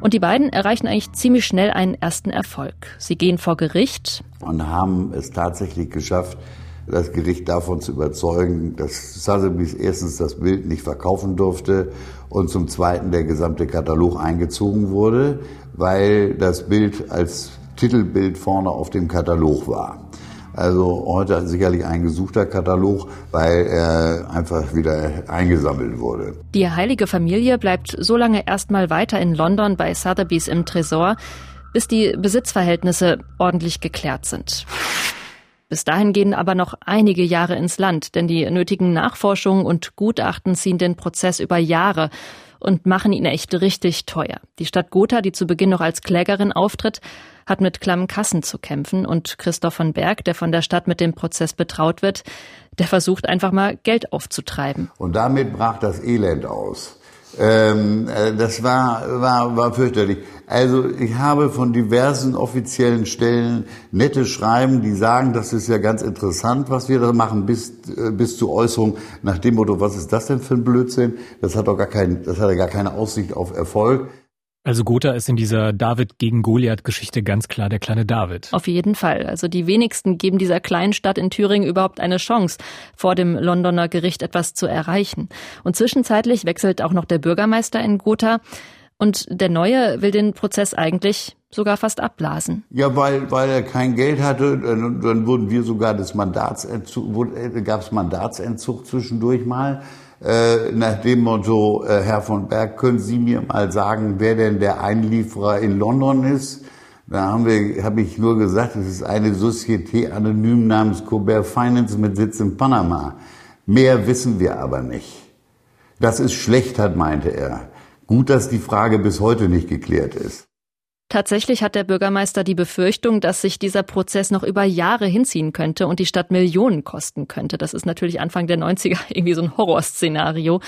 Und 0.00 0.14
die 0.14 0.20
beiden 0.20 0.50
erreichen 0.50 0.86
eigentlich 0.86 1.10
ziemlich 1.10 1.44
schnell 1.44 1.70
einen 1.70 1.94
ersten 1.94 2.30
Erfolg. 2.30 2.74
Sie 2.98 3.16
gehen 3.16 3.36
vor 3.36 3.56
Gericht. 3.56 4.22
Und 4.38 4.64
haben 4.68 5.12
es 5.12 5.30
tatsächlich 5.30 5.90
geschafft, 5.90 6.38
das 6.86 7.10
Gericht 7.10 7.48
davon 7.48 7.80
zu 7.80 7.92
überzeugen, 7.92 8.76
dass 8.76 9.24
Sotheby's 9.24 9.74
erstens 9.74 10.18
das 10.18 10.38
Bild 10.38 10.66
nicht 10.66 10.82
verkaufen 10.82 11.34
durfte 11.34 11.90
und 12.28 12.48
zum 12.48 12.68
Zweiten 12.68 13.10
der 13.10 13.24
gesamte 13.24 13.66
Katalog 13.66 14.20
eingezogen 14.20 14.90
wurde, 14.90 15.40
weil 15.74 16.34
das 16.34 16.68
Bild 16.68 17.10
als 17.10 17.50
Titelbild 17.76 18.38
vorne 18.38 18.70
auf 18.70 18.90
dem 18.90 19.08
Katalog 19.08 19.68
war. 19.68 20.08
Also 20.56 21.04
heute 21.06 21.46
sicherlich 21.46 21.84
ein 21.84 22.02
gesuchter 22.02 22.46
Katalog, 22.46 23.08
weil 23.30 23.66
er 23.66 24.30
einfach 24.30 24.74
wieder 24.74 25.24
eingesammelt 25.28 26.00
wurde. 26.00 26.34
Die 26.54 26.70
heilige 26.70 27.06
Familie 27.06 27.58
bleibt 27.58 27.94
so 27.98 28.16
lange 28.16 28.46
erstmal 28.46 28.88
weiter 28.88 29.20
in 29.20 29.34
London 29.34 29.76
bei 29.76 29.92
Sotheby's 29.92 30.48
im 30.48 30.64
Tresor, 30.64 31.16
bis 31.74 31.88
die 31.88 32.14
Besitzverhältnisse 32.18 33.18
ordentlich 33.38 33.80
geklärt 33.80 34.24
sind. 34.24 34.64
Bis 35.68 35.84
dahin 35.84 36.12
gehen 36.12 36.32
aber 36.32 36.54
noch 36.54 36.74
einige 36.80 37.22
Jahre 37.22 37.56
ins 37.56 37.78
Land, 37.78 38.14
denn 38.14 38.28
die 38.28 38.48
nötigen 38.50 38.92
Nachforschungen 38.94 39.66
und 39.66 39.96
Gutachten 39.96 40.54
ziehen 40.54 40.78
den 40.78 40.94
Prozess 40.96 41.38
über 41.38 41.58
Jahre 41.58 42.08
und 42.58 42.86
machen 42.86 43.12
ihn 43.12 43.24
echt 43.24 43.54
richtig 43.54 44.06
teuer. 44.06 44.40
Die 44.58 44.66
Stadt 44.66 44.90
Gotha, 44.90 45.20
die 45.20 45.32
zu 45.32 45.46
Beginn 45.46 45.70
noch 45.70 45.80
als 45.80 46.02
Klägerin 46.02 46.52
auftritt, 46.52 47.00
hat 47.46 47.60
mit 47.60 47.80
klammen 47.80 48.08
Kassen 48.08 48.42
zu 48.42 48.58
kämpfen 48.58 49.06
und 49.06 49.38
Christoph 49.38 49.74
von 49.74 49.92
Berg, 49.92 50.24
der 50.24 50.34
von 50.34 50.52
der 50.52 50.62
Stadt 50.62 50.88
mit 50.88 51.00
dem 51.00 51.14
Prozess 51.14 51.52
betraut 51.52 52.02
wird, 52.02 52.24
der 52.78 52.86
versucht 52.86 53.28
einfach 53.28 53.52
mal 53.52 53.78
Geld 53.82 54.12
aufzutreiben. 54.12 54.90
Und 54.98 55.14
damit 55.14 55.52
brach 55.52 55.78
das 55.78 56.02
Elend 56.02 56.44
aus. 56.44 56.98
Ähm, 57.38 58.08
äh, 58.08 58.34
das 58.34 58.62
war, 58.62 59.20
war, 59.20 59.56
war 59.56 59.72
fürchterlich. 59.72 60.18
Also 60.46 60.88
ich 60.88 61.14
habe 61.16 61.50
von 61.50 61.72
diversen 61.72 62.34
offiziellen 62.34 63.04
Stellen 63.04 63.64
nette 63.90 64.24
Schreiben, 64.24 64.80
die 64.80 64.92
sagen, 64.92 65.32
das 65.32 65.52
ist 65.52 65.68
ja 65.68 65.78
ganz 65.78 66.02
interessant, 66.02 66.70
was 66.70 66.88
wir 66.88 67.00
da 67.00 67.12
machen, 67.12 67.46
bis, 67.46 67.72
äh, 67.96 68.10
bis 68.12 68.36
zur 68.38 68.52
Äußerung 68.52 68.96
nach 69.22 69.38
dem 69.38 69.56
Motto, 69.56 69.80
was 69.80 69.96
ist 69.96 70.12
das 70.12 70.26
denn 70.26 70.40
für 70.40 70.54
ein 70.54 70.64
Blödsinn? 70.64 71.14
Das 71.40 71.56
hat 71.56 71.66
doch 71.66 71.76
gar 71.76 71.88
kein, 71.88 72.22
das 72.22 72.38
hat 72.38 72.48
ja 72.48 72.56
gar 72.56 72.68
keine 72.68 72.94
Aussicht 72.94 73.36
auf 73.36 73.56
Erfolg. 73.56 74.08
Also 74.66 74.82
Gotha 74.82 75.12
ist 75.12 75.28
in 75.28 75.36
dieser 75.36 75.72
David 75.72 76.18
gegen 76.18 76.42
Goliath-Geschichte 76.42 77.22
ganz 77.22 77.46
klar 77.46 77.68
der 77.68 77.78
kleine 77.78 78.04
David. 78.04 78.48
Auf 78.50 78.66
jeden 78.66 78.96
Fall. 78.96 79.24
Also 79.24 79.46
die 79.46 79.68
wenigsten 79.68 80.18
geben 80.18 80.38
dieser 80.38 80.58
kleinen 80.58 80.92
Stadt 80.92 81.18
in 81.18 81.30
Thüringen 81.30 81.68
überhaupt 81.68 82.00
eine 82.00 82.16
Chance, 82.16 82.58
vor 82.96 83.14
dem 83.14 83.36
Londoner 83.36 83.86
Gericht 83.88 84.22
etwas 84.22 84.54
zu 84.54 84.66
erreichen. 84.66 85.28
Und 85.62 85.76
zwischenzeitlich 85.76 86.46
wechselt 86.46 86.82
auch 86.82 86.92
noch 86.92 87.04
der 87.04 87.18
Bürgermeister 87.18 87.80
in 87.80 87.98
Gotha. 87.98 88.40
Und 88.98 89.26
der 89.30 89.50
Neue 89.50 90.02
will 90.02 90.10
den 90.10 90.32
Prozess 90.32 90.74
eigentlich 90.74 91.36
sogar 91.48 91.76
fast 91.76 92.00
abblasen. 92.00 92.64
Ja, 92.70 92.96
weil, 92.96 93.30
weil 93.30 93.48
er 93.48 93.62
kein 93.62 93.94
Geld 93.94 94.20
hatte, 94.20 94.58
dann, 94.58 95.00
dann 95.00 95.28
wurden 95.28 95.48
wir 95.48 95.62
sogar 95.62 95.94
des 95.94 96.16
Mandatsentzug, 96.16 97.36
äh, 97.36 97.62
gab 97.62 97.82
es 97.82 97.92
Mandatsentzug 97.92 98.84
zwischendurch 98.84 99.46
mal 99.46 99.82
äh, 100.24 100.72
nach 100.72 101.00
dem 101.00 101.20
Motto, 101.20 101.84
äh, 101.84 102.02
Herr 102.02 102.22
von 102.22 102.48
Berg, 102.48 102.78
können 102.78 102.98
Sie 102.98 103.18
mir 103.18 103.42
mal 103.42 103.70
sagen, 103.70 104.16
wer 104.18 104.34
denn 104.34 104.58
der 104.58 104.82
Einlieferer 104.82 105.58
in 105.58 105.78
London 105.78 106.24
ist? 106.24 106.64
Da 107.06 107.32
haben 107.32 107.46
wir, 107.46 107.84
habe 107.84 108.00
ich 108.00 108.18
nur 108.18 108.36
gesagt, 108.36 108.74
es 108.76 108.88
ist 108.88 109.02
eine 109.02 109.32
Société 109.32 110.10
anonym 110.10 110.66
namens 110.66 111.04
Colbert 111.04 111.46
Finance 111.46 111.96
mit 111.98 112.16
Sitz 112.16 112.40
in 112.40 112.56
Panama. 112.56 113.16
Mehr 113.66 114.06
wissen 114.06 114.40
wir 114.40 114.58
aber 114.58 114.82
nicht. 114.82 115.22
Das 116.00 116.18
ist 116.18 116.32
Schlechtheit, 116.32 116.96
meinte 116.96 117.30
er. 117.30 117.68
Gut, 118.06 118.30
dass 118.30 118.48
die 118.48 118.58
Frage 118.58 118.98
bis 118.98 119.20
heute 119.20 119.48
nicht 119.48 119.68
geklärt 119.68 120.14
ist. 120.14 120.45
Tatsächlich 121.08 121.62
hat 121.62 121.76
der 121.76 121.84
Bürgermeister 121.84 122.42
die 122.42 122.56
Befürchtung, 122.56 123.20
dass 123.20 123.40
sich 123.40 123.60
dieser 123.60 123.84
Prozess 123.84 124.32
noch 124.32 124.42
über 124.42 124.64
Jahre 124.64 125.06
hinziehen 125.06 125.52
könnte 125.52 125.86
und 125.86 126.00
die 126.00 126.06
Stadt 126.06 126.32
Millionen 126.32 126.82
kosten 126.82 127.28
könnte. 127.28 127.58
Das 127.58 127.74
ist 127.74 127.86
natürlich 127.86 128.20
Anfang 128.20 128.48
der 128.48 128.58
90er 128.58 128.98
irgendwie 129.08 129.34
so 129.34 129.42
ein 129.42 129.56
Horrorszenario. 129.56 130.60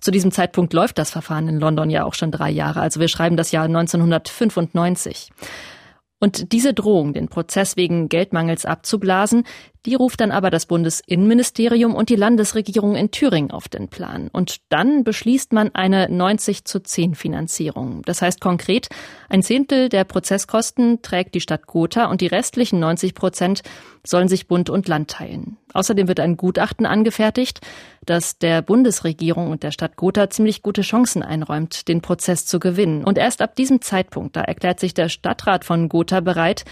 Zu 0.00 0.10
diesem 0.10 0.30
Zeitpunkt 0.30 0.74
läuft 0.74 0.98
das 0.98 1.10
Verfahren 1.10 1.48
in 1.48 1.58
London 1.58 1.88
ja 1.88 2.04
auch 2.04 2.14
schon 2.14 2.30
drei 2.30 2.50
Jahre. 2.50 2.80
Also 2.80 3.00
wir 3.00 3.08
schreiben 3.08 3.38
das 3.38 3.50
Jahr 3.50 3.64
1995. 3.64 5.30
Und 6.20 6.52
diese 6.52 6.74
Drohung, 6.74 7.12
den 7.12 7.28
Prozess 7.28 7.76
wegen 7.76 8.08
Geldmangels 8.08 8.64
abzublasen, 8.64 9.44
die 9.86 9.94
ruft 9.94 10.20
dann 10.20 10.32
aber 10.32 10.50
das 10.50 10.66
Bundesinnenministerium 10.66 11.94
und 11.94 12.08
die 12.08 12.16
Landesregierung 12.16 12.96
in 12.96 13.10
Thüringen 13.10 13.52
auf 13.52 13.68
den 13.68 13.88
Plan. 13.88 14.28
Und 14.32 14.58
dann 14.68 15.04
beschließt 15.04 15.52
man 15.52 15.74
eine 15.74 16.08
90 16.10 16.64
zu 16.64 16.80
10 16.80 17.14
Finanzierung. 17.14 18.02
Das 18.04 18.20
heißt 18.20 18.40
konkret, 18.40 18.88
ein 19.28 19.42
Zehntel 19.42 19.88
der 19.88 20.04
Prozesskosten 20.04 21.02
trägt 21.02 21.34
die 21.36 21.40
Stadt 21.40 21.66
Gotha 21.66 22.06
und 22.06 22.20
die 22.20 22.26
restlichen 22.26 22.80
90 22.80 23.14
Prozent 23.14 23.62
sollen 24.04 24.28
sich 24.28 24.48
Bund 24.48 24.68
und 24.70 24.88
Land 24.88 25.10
teilen. 25.10 25.56
Außerdem 25.72 26.08
wird 26.08 26.20
ein 26.20 26.36
Gutachten 26.36 26.84
angefertigt, 26.84 27.60
das 28.08 28.38
der 28.38 28.62
Bundesregierung 28.62 29.50
und 29.50 29.62
der 29.62 29.70
Stadt 29.70 29.96
Gotha 29.96 30.30
ziemlich 30.30 30.62
gute 30.62 30.82
Chancen 30.82 31.22
einräumt, 31.22 31.88
den 31.88 32.00
Prozess 32.00 32.46
zu 32.46 32.58
gewinnen. 32.58 33.04
Und 33.04 33.18
erst 33.18 33.42
ab 33.42 33.54
diesem 33.54 33.80
Zeitpunkt, 33.80 34.36
da 34.36 34.42
erklärt 34.42 34.80
sich 34.80 34.94
der 34.94 35.08
Stadtrat 35.08 35.64
von 35.64 35.88
Gotha 35.88 36.20
bereit, 36.20 36.64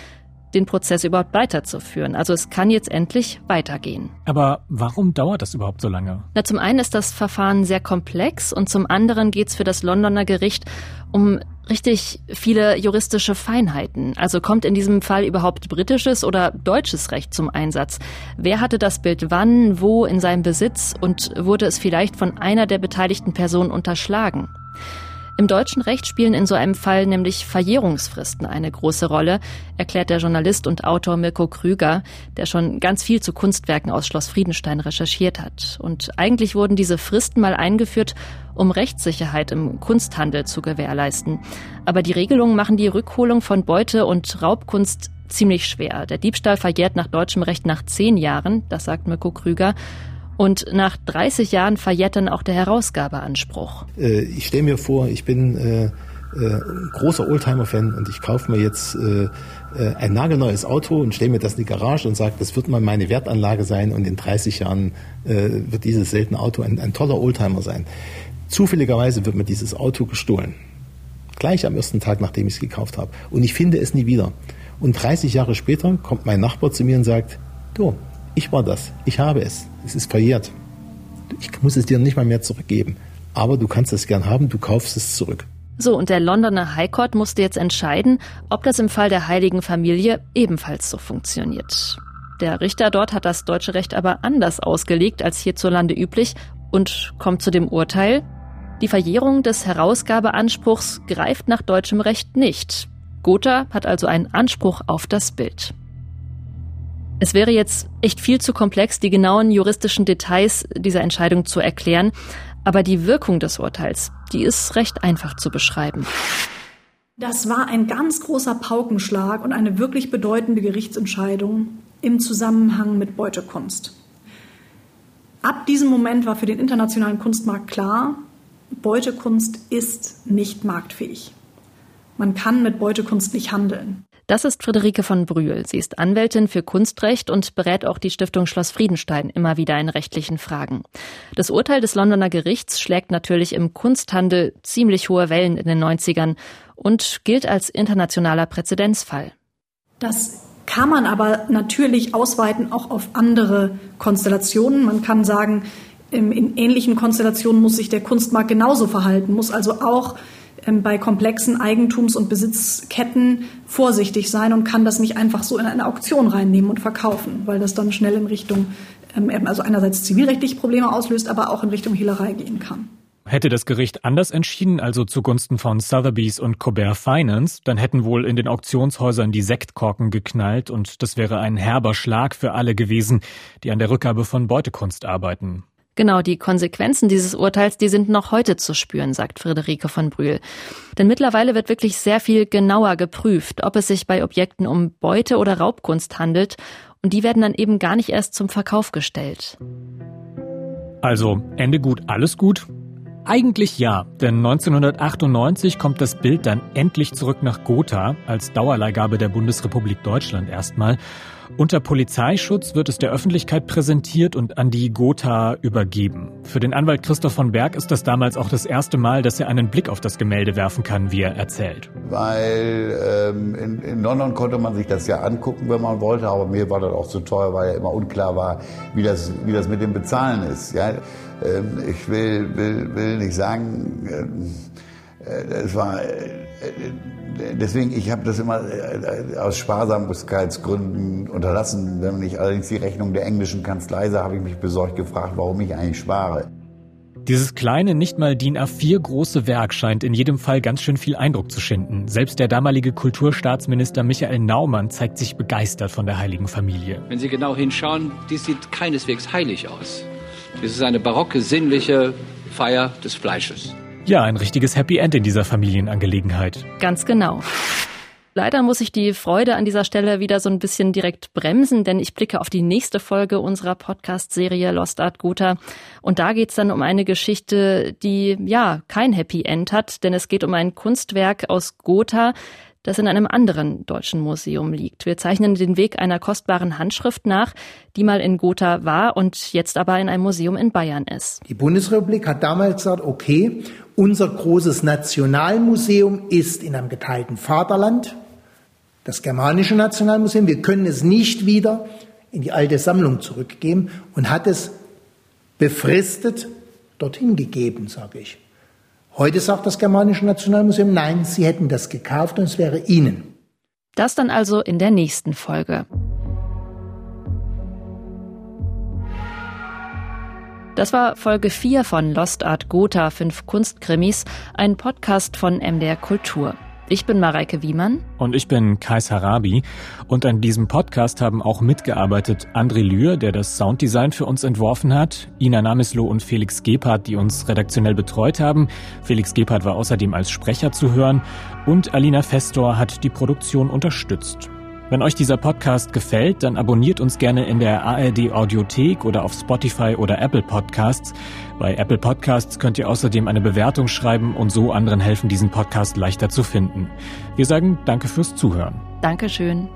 den 0.56 0.66
Prozess 0.66 1.04
überhaupt 1.04 1.34
weiterzuführen. 1.34 2.16
Also 2.16 2.32
es 2.32 2.50
kann 2.50 2.70
jetzt 2.70 2.90
endlich 2.90 3.40
weitergehen. 3.46 4.10
Aber 4.24 4.64
warum 4.68 5.12
dauert 5.12 5.42
das 5.42 5.54
überhaupt 5.54 5.80
so 5.80 5.88
lange? 5.88 6.24
Na, 6.34 6.42
zum 6.42 6.58
einen 6.58 6.78
ist 6.78 6.94
das 6.94 7.12
Verfahren 7.12 7.64
sehr 7.64 7.80
komplex 7.80 8.52
und 8.52 8.68
zum 8.68 8.86
anderen 8.86 9.30
geht 9.30 9.48
es 9.48 9.54
für 9.54 9.64
das 9.64 9.82
Londoner 9.82 10.24
Gericht 10.24 10.64
um 11.12 11.38
richtig 11.68 12.20
viele 12.28 12.76
juristische 12.78 13.34
Feinheiten. 13.34 14.14
Also 14.16 14.40
kommt 14.40 14.64
in 14.64 14.74
diesem 14.74 15.02
Fall 15.02 15.24
überhaupt 15.24 15.68
britisches 15.68 16.24
oder 16.24 16.52
deutsches 16.52 17.10
Recht 17.10 17.34
zum 17.34 17.50
Einsatz? 17.50 17.98
Wer 18.36 18.60
hatte 18.60 18.78
das 18.78 19.02
Bild 19.02 19.30
wann, 19.30 19.80
wo 19.80 20.04
in 20.04 20.20
seinem 20.20 20.42
Besitz 20.42 20.94
und 21.00 21.32
wurde 21.36 21.66
es 21.66 21.78
vielleicht 21.78 22.16
von 22.16 22.38
einer 22.38 22.66
der 22.66 22.78
beteiligten 22.78 23.34
Personen 23.34 23.70
unterschlagen? 23.70 24.48
Im 25.38 25.48
deutschen 25.48 25.82
Recht 25.82 26.06
spielen 26.06 26.32
in 26.32 26.46
so 26.46 26.54
einem 26.54 26.74
Fall 26.74 27.04
nämlich 27.04 27.44
Verjährungsfristen 27.44 28.46
eine 28.46 28.70
große 28.70 29.04
Rolle, 29.04 29.40
erklärt 29.76 30.08
der 30.08 30.16
Journalist 30.16 30.66
und 30.66 30.84
Autor 30.84 31.18
Mirko 31.18 31.46
Krüger, 31.46 32.02
der 32.38 32.46
schon 32.46 32.80
ganz 32.80 33.02
viel 33.02 33.20
zu 33.20 33.34
Kunstwerken 33.34 33.92
aus 33.92 34.06
Schloss 34.06 34.28
Friedenstein 34.28 34.80
recherchiert 34.80 35.38
hat. 35.38 35.76
Und 35.78 36.18
eigentlich 36.18 36.54
wurden 36.54 36.74
diese 36.74 36.96
Fristen 36.96 37.42
mal 37.42 37.54
eingeführt, 37.54 38.14
um 38.54 38.70
Rechtssicherheit 38.70 39.52
im 39.52 39.78
Kunsthandel 39.78 40.46
zu 40.46 40.62
gewährleisten. 40.62 41.40
Aber 41.84 42.02
die 42.02 42.12
Regelungen 42.12 42.56
machen 42.56 42.78
die 42.78 42.88
Rückholung 42.88 43.42
von 43.42 43.66
Beute 43.66 44.06
und 44.06 44.40
Raubkunst 44.40 45.10
ziemlich 45.28 45.66
schwer. 45.66 46.06
Der 46.06 46.16
Diebstahl 46.16 46.56
verjährt 46.56 46.96
nach 46.96 47.08
deutschem 47.08 47.42
Recht 47.42 47.66
nach 47.66 47.84
zehn 47.84 48.16
Jahren, 48.16 48.62
das 48.70 48.84
sagt 48.84 49.06
Mirko 49.06 49.32
Krüger. 49.32 49.74
Und 50.36 50.66
nach 50.72 50.96
30 51.06 51.52
Jahren 51.52 51.76
verjährt 51.76 52.16
dann 52.16 52.28
auch 52.28 52.42
der 52.42 52.54
Herausgabeanspruch. 52.54 53.86
Äh, 53.98 54.22
ich 54.22 54.46
stelle 54.46 54.64
mir 54.64 54.78
vor, 54.78 55.08
ich 55.08 55.24
bin 55.24 55.56
äh, 55.56 55.84
äh, 55.84 56.60
großer 56.92 57.28
Oldtimer-Fan 57.28 57.94
und 57.94 58.08
ich 58.08 58.20
kaufe 58.20 58.50
mir 58.50 58.60
jetzt 58.60 58.94
äh, 58.94 59.24
äh, 59.24 59.94
ein 59.96 60.12
nagelneues 60.12 60.64
Auto 60.64 61.00
und 61.00 61.14
stelle 61.14 61.30
mir 61.30 61.38
das 61.38 61.52
in 61.52 61.58
die 61.58 61.64
Garage 61.64 62.06
und 62.08 62.16
sage, 62.16 62.34
das 62.38 62.54
wird 62.56 62.68
mal 62.68 62.80
meine 62.80 63.08
Wertanlage 63.08 63.64
sein 63.64 63.92
und 63.92 64.06
in 64.06 64.16
30 64.16 64.60
Jahren 64.60 64.92
äh, 65.24 65.48
wird 65.70 65.84
dieses 65.84 66.10
seltene 66.10 66.38
Auto 66.38 66.62
ein, 66.62 66.78
ein 66.78 66.92
toller 66.92 67.18
Oldtimer 67.18 67.62
sein. 67.62 67.86
Zufälligerweise 68.48 69.24
wird 69.24 69.34
mir 69.34 69.44
dieses 69.44 69.74
Auto 69.74 70.06
gestohlen. 70.06 70.54
Gleich 71.38 71.66
am 71.66 71.74
ersten 71.74 72.00
Tag, 72.00 72.20
nachdem 72.20 72.46
ich 72.46 72.54
es 72.54 72.60
gekauft 72.60 72.96
habe. 72.98 73.10
Und 73.30 73.42
ich 73.42 73.52
finde 73.52 73.78
es 73.78 73.94
nie 73.94 74.06
wieder. 74.06 74.32
Und 74.80 74.92
30 74.92 75.34
Jahre 75.34 75.54
später 75.54 75.98
kommt 76.02 76.26
mein 76.26 76.40
Nachbar 76.40 76.70
zu 76.70 76.84
mir 76.84 76.96
und 76.96 77.04
sagt, 77.04 77.38
du, 77.74 77.94
ich 78.36 78.52
war 78.52 78.62
das. 78.62 78.92
Ich 79.04 79.18
habe 79.18 79.40
es. 79.40 79.66
Es 79.84 79.96
ist 79.96 80.10
verjährt. 80.10 80.52
Ich 81.40 81.62
muss 81.62 81.76
es 81.76 81.86
dir 81.86 81.98
nicht 81.98 82.16
mal 82.16 82.24
mehr 82.24 82.42
zurückgeben. 82.42 82.96
Aber 83.34 83.56
du 83.56 83.66
kannst 83.66 83.92
es 83.92 84.06
gern 84.06 84.26
haben, 84.26 84.48
du 84.48 84.58
kaufst 84.58 84.96
es 84.96 85.16
zurück. 85.16 85.44
So, 85.78 85.96
und 85.96 86.08
der 86.08 86.20
Londoner 86.20 86.76
High 86.76 86.90
Court 86.90 87.14
musste 87.14 87.42
jetzt 87.42 87.56
entscheiden, 87.56 88.18
ob 88.48 88.62
das 88.62 88.78
im 88.78 88.88
Fall 88.88 89.08
der 89.08 89.26
heiligen 89.26 89.62
Familie 89.62 90.20
ebenfalls 90.34 90.88
so 90.88 90.98
funktioniert. 90.98 91.98
Der 92.40 92.60
Richter 92.60 92.90
dort 92.90 93.12
hat 93.12 93.24
das 93.24 93.44
deutsche 93.44 93.74
Recht 93.74 93.94
aber 93.94 94.22
anders 94.22 94.60
ausgelegt 94.60 95.22
als 95.22 95.38
hierzulande 95.38 95.94
üblich 95.94 96.34
und 96.70 97.14
kommt 97.18 97.42
zu 97.42 97.50
dem 97.50 97.68
Urteil, 97.68 98.22
die 98.82 98.88
Verjährung 98.88 99.42
des 99.42 99.66
Herausgabeanspruchs 99.66 101.00
greift 101.06 101.48
nach 101.48 101.62
deutschem 101.62 102.02
Recht 102.02 102.36
nicht. 102.36 102.88
Gotha 103.22 103.66
hat 103.70 103.86
also 103.86 104.06
einen 104.06 104.32
Anspruch 104.34 104.82
auf 104.86 105.06
das 105.06 105.32
Bild. 105.32 105.72
Es 107.18 107.32
wäre 107.32 107.50
jetzt 107.50 107.88
echt 108.02 108.20
viel 108.20 108.40
zu 108.42 108.52
komplex, 108.52 109.00
die 109.00 109.08
genauen 109.08 109.50
juristischen 109.50 110.04
Details 110.04 110.66
dieser 110.76 111.00
Entscheidung 111.00 111.46
zu 111.46 111.60
erklären, 111.60 112.12
aber 112.62 112.82
die 112.82 113.06
Wirkung 113.06 113.40
des 113.40 113.58
Urteils, 113.58 114.12
die 114.34 114.42
ist 114.42 114.76
recht 114.76 115.02
einfach 115.02 115.34
zu 115.36 115.50
beschreiben. 115.50 116.06
Das 117.16 117.48
war 117.48 117.68
ein 117.68 117.86
ganz 117.86 118.20
großer 118.20 118.56
Paukenschlag 118.56 119.42
und 119.42 119.54
eine 119.54 119.78
wirklich 119.78 120.10
bedeutende 120.10 120.60
Gerichtsentscheidung 120.60 121.68
im 122.02 122.20
Zusammenhang 122.20 122.98
mit 122.98 123.16
Beutekunst. 123.16 123.94
Ab 125.40 125.64
diesem 125.64 125.88
Moment 125.88 126.26
war 126.26 126.36
für 126.36 126.44
den 126.44 126.58
internationalen 126.58 127.18
Kunstmarkt 127.18 127.68
klar, 127.68 128.16
Beutekunst 128.70 129.60
ist 129.70 130.26
nicht 130.26 130.64
marktfähig. 130.64 131.32
Man 132.18 132.34
kann 132.34 132.62
mit 132.62 132.78
Beutekunst 132.78 133.32
nicht 133.32 133.52
handeln. 133.52 134.05
Das 134.26 134.44
ist 134.44 134.64
Friederike 134.64 135.04
von 135.04 135.24
Brühl. 135.24 135.62
Sie 135.68 135.78
ist 135.78 136.00
Anwältin 136.00 136.48
für 136.48 136.64
Kunstrecht 136.64 137.30
und 137.30 137.54
berät 137.54 137.86
auch 137.86 137.98
die 137.98 138.10
Stiftung 138.10 138.46
Schloss 138.46 138.72
Friedenstein 138.72 139.30
immer 139.30 139.56
wieder 139.56 139.78
in 139.78 139.88
rechtlichen 139.88 140.38
Fragen. 140.38 140.82
Das 141.36 141.48
Urteil 141.48 141.80
des 141.80 141.94
Londoner 141.94 142.28
Gerichts 142.28 142.80
schlägt 142.80 143.12
natürlich 143.12 143.54
im 143.54 143.72
Kunsthandel 143.72 144.54
ziemlich 144.64 145.10
hohe 145.10 145.30
Wellen 145.30 145.56
in 145.56 145.66
den 145.66 145.82
90ern 145.82 146.34
und 146.74 147.20
gilt 147.22 147.46
als 147.46 147.68
internationaler 147.68 148.46
Präzedenzfall. 148.46 149.30
Das 150.00 150.42
kann 150.66 150.88
man 150.88 151.06
aber 151.06 151.46
natürlich 151.48 152.12
ausweiten 152.12 152.72
auch 152.72 152.90
auf 152.90 153.10
andere 153.12 153.78
Konstellationen. 153.98 154.84
Man 154.84 155.02
kann 155.02 155.22
sagen, 155.22 155.62
in 156.10 156.56
ähnlichen 156.56 156.96
Konstellationen 156.96 157.62
muss 157.62 157.76
sich 157.76 157.90
der 157.90 158.00
Kunstmarkt 158.00 158.48
genauso 158.48 158.88
verhalten, 158.88 159.32
muss 159.34 159.52
also 159.52 159.80
auch 159.80 160.16
bei 160.66 160.98
komplexen 160.98 161.60
Eigentums- 161.60 162.16
und 162.16 162.28
Besitzketten 162.28 163.44
vorsichtig 163.66 164.30
sein 164.30 164.52
und 164.52 164.64
kann 164.64 164.84
das 164.84 164.98
nicht 164.98 165.16
einfach 165.16 165.42
so 165.42 165.58
in 165.58 165.66
eine 165.66 165.86
Auktion 165.86 166.28
reinnehmen 166.28 166.70
und 166.70 166.80
verkaufen, 166.80 167.42
weil 167.46 167.58
das 167.58 167.74
dann 167.74 167.92
schnell 167.92 168.14
in 168.14 168.26
Richtung, 168.26 168.66
ähm, 169.16 169.30
also 169.46 169.62
einerseits 169.62 170.02
zivilrechtliche 170.02 170.56
Probleme 170.56 170.92
auslöst, 170.92 171.28
aber 171.28 171.50
auch 171.50 171.62
in 171.62 171.70
Richtung 171.70 171.94
Hehlerei 171.94 172.32
gehen 172.32 172.58
kann. 172.58 172.88
Hätte 173.28 173.48
das 173.48 173.66
Gericht 173.66 174.04
anders 174.04 174.30
entschieden, 174.30 174.78
also 174.78 175.04
zugunsten 175.04 175.58
von 175.58 175.80
Sotheby's 175.80 176.38
und 176.38 176.60
Colbert 176.60 176.96
Finance, 176.96 177.60
dann 177.64 177.76
hätten 177.76 178.04
wohl 178.04 178.24
in 178.24 178.36
den 178.36 178.46
Auktionshäusern 178.46 179.32
die 179.32 179.42
Sektkorken 179.42 180.10
geknallt 180.10 180.70
und 180.70 181.02
das 181.02 181.16
wäre 181.16 181.40
ein 181.40 181.56
herber 181.56 181.92
Schlag 181.92 182.36
für 182.36 182.52
alle 182.52 182.76
gewesen, 182.76 183.22
die 183.64 183.72
an 183.72 183.80
der 183.80 183.90
Rückgabe 183.90 184.24
von 184.24 184.46
Beutekunst 184.46 185.04
arbeiten. 185.04 185.64
Genau, 185.96 186.20
die 186.20 186.36
Konsequenzen 186.36 187.08
dieses 187.08 187.34
Urteils, 187.34 187.78
die 187.78 187.88
sind 187.88 188.10
noch 188.10 188.30
heute 188.30 188.56
zu 188.56 188.74
spüren, 188.74 189.14
sagt 189.14 189.38
Friederike 189.38 189.88
von 189.88 190.10
Brühl. 190.10 190.40
Denn 190.98 191.06
mittlerweile 191.06 191.54
wird 191.54 191.70
wirklich 191.70 191.96
sehr 191.96 192.20
viel 192.20 192.44
genauer 192.44 192.96
geprüft, 192.96 193.64
ob 193.64 193.76
es 193.76 193.86
sich 193.86 194.06
bei 194.06 194.22
Objekten 194.22 194.66
um 194.66 194.92
Beute 195.00 195.38
oder 195.38 195.58
Raubkunst 195.58 196.18
handelt. 196.18 196.56
Und 197.02 197.14
die 197.14 197.22
werden 197.22 197.40
dann 197.40 197.54
eben 197.54 197.78
gar 197.78 197.96
nicht 197.96 198.10
erst 198.10 198.34
zum 198.34 198.50
Verkauf 198.50 198.92
gestellt. 198.92 199.56
Also, 201.00 201.40
Ende 201.56 201.80
gut, 201.80 202.02
alles 202.08 202.36
gut? 202.36 202.66
Eigentlich 203.24 203.78
ja, 203.78 204.04
denn 204.20 204.36
1998 204.36 205.78
kommt 205.78 206.00
das 206.00 206.14
Bild 206.14 206.46
dann 206.46 206.60
endlich 206.74 207.12
zurück 207.12 207.42
nach 207.42 207.64
Gotha 207.64 208.16
als 208.26 208.52
Dauerleihgabe 208.52 209.18
der 209.18 209.30
Bundesrepublik 209.30 210.02
Deutschland 210.02 210.48
erstmal. 210.48 210.98
Unter 211.56 211.80
Polizeischutz 211.80 212.74
wird 212.74 212.88
es 212.88 212.98
der 212.98 213.10
Öffentlichkeit 213.10 213.66
präsentiert 213.66 214.36
und 214.36 214.58
an 214.58 214.70
die 214.70 214.90
Gotha 214.90 215.56
übergeben. 215.62 216.32
Für 216.42 216.60
den 216.60 216.74
Anwalt 216.74 217.02
Christoph 217.02 217.32
von 217.32 217.52
Berg 217.52 217.76
ist 217.76 217.90
das 217.90 218.02
damals 218.02 218.36
auch 218.36 218.48
das 218.48 218.66
erste 218.66 218.98
Mal, 218.98 219.22
dass 219.22 219.40
er 219.40 219.48
einen 219.48 219.68
Blick 219.68 219.88
auf 219.88 220.00
das 220.00 220.18
Gemälde 220.18 220.56
werfen 220.56 220.84
kann, 220.84 221.12
wie 221.12 221.22
er 221.22 221.36
erzählt. 221.36 221.90
Weil 222.10 222.98
ähm, 223.02 223.54
in, 223.54 223.82
in 223.82 224.02
London 224.02 224.34
konnte 224.34 224.58
man 224.58 224.74
sich 224.74 224.86
das 224.86 225.06
ja 225.06 225.20
angucken, 225.20 225.68
wenn 225.68 225.80
man 225.80 226.00
wollte, 226.00 226.28
aber 226.28 226.46
mir 226.46 226.68
war 226.68 226.80
das 226.80 226.92
auch 226.92 227.08
zu 227.08 227.20
teuer, 227.20 227.52
weil 227.54 227.70
ja 227.70 227.76
immer 227.76 227.92
unklar 227.92 228.36
war, 228.36 228.60
wie 228.94 229.02
das, 229.02 229.32
wie 229.44 229.52
das 229.52 229.68
mit 229.68 229.80
dem 229.80 229.92
Bezahlen 229.92 230.42
ist. 230.50 230.74
Ja? 230.74 230.90
Ähm, 230.90 231.82
ich 231.88 232.08
will, 232.08 232.56
will, 232.56 232.94
will 232.94 233.18
nicht 233.18 233.34
sagen, 233.34 234.08
ähm, 234.10 234.54
äh, 235.24 235.64
es 235.64 235.74
war 235.74 236.02
äh, 236.02 236.45
deswegen, 237.58 237.92
ich 237.92 238.10
habe 238.10 238.24
das 238.24 238.38
immer 238.38 238.60
äh, 238.60 239.36
aus 239.36 239.58
Sparsamkeitsgründen 239.58 241.28
unterlassen. 241.28 242.00
Wenn 242.00 242.22
ich 242.22 242.40
allerdings 242.40 242.68
die 242.68 242.76
Rechnung 242.76 243.12
der 243.12 243.26
englischen 243.26 243.62
Kanzlei 243.62 244.08
sah, 244.10 244.24
habe 244.24 244.36
ich 244.36 244.42
mich 244.42 244.56
besorgt 244.56 244.96
gefragt, 244.96 245.32
warum 245.36 245.60
ich 245.60 245.74
eigentlich 245.74 245.98
spare. 245.98 246.50
Dieses 247.28 247.56
kleine, 247.56 247.96
nicht 247.96 248.18
mal 248.18 248.36
DIN 248.36 248.56
A4 248.56 249.00
große 249.00 249.48
Werk 249.48 249.74
scheint 249.74 250.04
in 250.04 250.14
jedem 250.14 250.38
Fall 250.38 250.60
ganz 250.60 250.80
schön 250.80 250.96
viel 250.96 251.16
Eindruck 251.16 251.50
zu 251.50 251.60
schinden. 251.60 252.06
Selbst 252.06 252.38
der 252.38 252.46
damalige 252.46 252.92
Kulturstaatsminister 252.92 254.04
Michael 254.04 254.38
Naumann 254.38 254.90
zeigt 254.90 255.18
sich 255.18 255.36
begeistert 255.36 255.90
von 255.90 256.06
der 256.06 256.18
heiligen 256.18 256.46
Familie. 256.46 257.02
Wenn 257.08 257.18
Sie 257.18 257.28
genau 257.28 257.56
hinschauen, 257.56 258.12
die 258.30 258.36
sieht 258.36 258.70
keineswegs 258.70 259.32
heilig 259.32 259.68
aus. 259.68 260.04
Es 260.62 260.70
ist 260.70 260.82
eine 260.82 261.00
barocke, 261.00 261.40
sinnliche 261.40 262.14
Feier 262.52 262.92
des 263.02 263.16
Fleisches. 263.16 263.74
Ja, 264.06 264.22
ein 264.22 264.36
richtiges 264.36 264.76
Happy 264.76 264.98
End 264.98 265.16
in 265.16 265.24
dieser 265.24 265.44
Familienangelegenheit. 265.44 266.64
Ganz 266.78 267.06
genau. 267.06 267.40
Leider 268.34 268.62
muss 268.62 268.80
ich 268.80 268.92
die 268.92 269.14
Freude 269.14 269.56
an 269.56 269.64
dieser 269.64 269.82
Stelle 269.82 270.20
wieder 270.20 270.38
so 270.38 270.48
ein 270.48 270.60
bisschen 270.60 270.92
direkt 270.92 271.34
bremsen, 271.34 271.82
denn 271.82 271.98
ich 271.98 272.14
blicke 272.14 272.40
auf 272.40 272.48
die 272.48 272.62
nächste 272.62 273.00
Folge 273.00 273.40
unserer 273.40 273.74
Podcast-Serie 273.74 274.70
Lost 274.70 275.00
Art 275.00 275.18
Gotha. 275.18 275.56
Und 276.02 276.20
da 276.20 276.34
geht's 276.34 276.54
dann 276.54 276.70
um 276.70 276.82
eine 276.82 277.04
Geschichte, 277.04 277.94
die 277.94 278.36
ja 278.44 278.82
kein 278.86 279.12
Happy 279.12 279.42
End 279.42 279.72
hat, 279.72 280.04
denn 280.04 280.14
es 280.14 280.28
geht 280.28 280.44
um 280.44 280.54
ein 280.54 280.76
Kunstwerk 280.76 281.50
aus 281.50 281.76
Gotha, 281.78 282.32
das 282.86 282.98
in 282.98 283.08
einem 283.08 283.26
anderen 283.26 283.84
deutschen 283.86 284.20
Museum 284.20 284.72
liegt. 284.72 285.06
Wir 285.06 285.16
zeichnen 285.16 285.54
den 285.56 285.76
Weg 285.76 285.98
einer 285.98 286.18
kostbaren 286.18 286.78
Handschrift 286.78 287.26
nach, 287.26 287.52
die 287.96 288.04
mal 288.04 288.20
in 288.20 288.38
Gotha 288.38 288.84
war 288.84 289.16
und 289.16 289.52
jetzt 289.52 289.76
aber 289.76 289.98
in 289.98 290.08
einem 290.08 290.22
Museum 290.22 290.56
in 290.56 290.70
Bayern 290.70 291.04
ist. 291.04 291.40
Die 291.48 291.54
Bundesrepublik 291.54 292.26
hat 292.26 292.42
damals 292.42 292.76
gesagt, 292.76 293.02
okay, 293.02 293.64
unser 293.96 294.28
großes 294.28 294.82
Nationalmuseum 294.82 296.28
ist 296.30 296.62
in 296.62 296.76
einem 296.76 296.88
geteilten 296.88 297.36
Vaterland 297.36 298.14
das 299.04 299.22
germanische 299.22 299.74
Nationalmuseum. 299.74 300.46
Wir 300.46 300.62
können 300.62 300.86
es 300.86 301.02
nicht 301.02 301.46
wieder 301.46 301.86
in 302.30 302.42
die 302.42 302.52
alte 302.52 302.78
Sammlung 302.78 303.20
zurückgeben 303.20 303.90
und 304.14 304.30
hat 304.30 304.46
es 304.46 304.70
befristet 305.58 306.48
dorthin 306.98 307.36
gegeben, 307.36 307.88
sage 307.88 308.18
ich. 308.20 308.38
Heute 309.18 309.40
sagt 309.40 309.64
das 309.64 309.78
germanische 309.78 310.26
Nationalmuseum, 310.26 310.92
nein, 310.92 311.24
sie 311.24 311.46
hätten 311.46 311.70
das 311.70 311.88
gekauft 311.88 312.38
und 312.38 312.44
es 312.44 312.58
wäre 312.58 312.80
ihnen. 312.80 313.34
Das 313.94 314.14
dann 314.14 314.28
also 314.28 314.60
in 314.60 314.78
der 314.78 314.90
nächsten 314.90 315.32
Folge. 315.32 315.86
Das 320.74 320.92
war 320.92 321.16
Folge 321.16 321.48
4 321.48 321.84
von 321.84 322.12
Lost 322.12 322.44
Art 322.44 322.68
Gotha 322.68 323.08
5 323.08 323.46
Kunstkrimis, 323.46 324.26
ein 324.52 324.76
Podcast 324.76 325.38
von 325.38 325.60
MDR 325.60 325.96
Kultur. 325.96 326.54
Ich 326.88 327.04
bin 327.04 327.18
Mareike 327.18 327.62
Wiemann. 327.62 328.04
Und 328.16 328.36
ich 328.36 328.46
bin 328.46 328.78
Kais 328.78 329.10
Harabi. 329.10 329.62
Und 330.06 330.24
an 330.24 330.40
diesem 330.40 330.68
Podcast 330.68 331.20
haben 331.20 331.42
auch 331.42 331.60
mitgearbeitet 331.60 332.46
André 332.54 332.82
Lühr, 332.82 333.16
der 333.16 333.32
das 333.32 333.56
Sounddesign 333.56 334.12
für 334.12 334.24
uns 334.24 334.44
entworfen 334.44 334.94
hat, 334.94 335.28
Ina 335.40 335.62
Namislo 335.62 336.04
und 336.04 336.22
Felix 336.22 336.62
Gebhardt, 336.62 337.08
die 337.08 337.16
uns 337.16 337.48
redaktionell 337.48 337.96
betreut 337.96 338.38
haben. 338.38 338.68
Felix 339.02 339.34
Gebhardt 339.34 339.64
war 339.64 339.74
außerdem 339.74 340.14
als 340.14 340.30
Sprecher 340.30 340.70
zu 340.70 340.92
hören. 340.92 341.22
Und 341.66 341.92
Alina 341.92 342.22
Festor 342.22 342.78
hat 342.78 343.02
die 343.02 343.10
Produktion 343.10 343.68
unterstützt. 343.68 344.48
Wenn 344.88 345.02
euch 345.02 345.16
dieser 345.16 345.36
Podcast 345.36 345.92
gefällt, 345.92 346.44
dann 346.44 346.56
abonniert 346.56 347.00
uns 347.00 347.18
gerne 347.18 347.44
in 347.46 347.58
der 347.58 347.82
ARD 347.82 348.30
Audiothek 348.30 349.04
oder 349.04 349.24
auf 349.24 349.32
Spotify 349.32 349.96
oder 349.96 350.22
Apple 350.22 350.42
Podcasts. 350.42 351.12
Bei 351.58 351.74
Apple 351.74 351.98
Podcasts 351.98 352.60
könnt 352.60 352.78
ihr 352.78 352.88
außerdem 352.88 353.26
eine 353.26 353.40
Bewertung 353.40 353.88
schreiben 353.88 354.36
und 354.36 354.50
so 354.50 354.70
anderen 354.70 355.00
helfen, 355.00 355.28
diesen 355.28 355.50
Podcast 355.50 355.96
leichter 355.96 356.28
zu 356.28 356.44
finden. 356.44 356.88
Wir 357.34 357.46
sagen 357.46 357.78
Danke 357.84 358.06
fürs 358.06 358.36
Zuhören. 358.36 358.80
Dankeschön. 359.00 359.68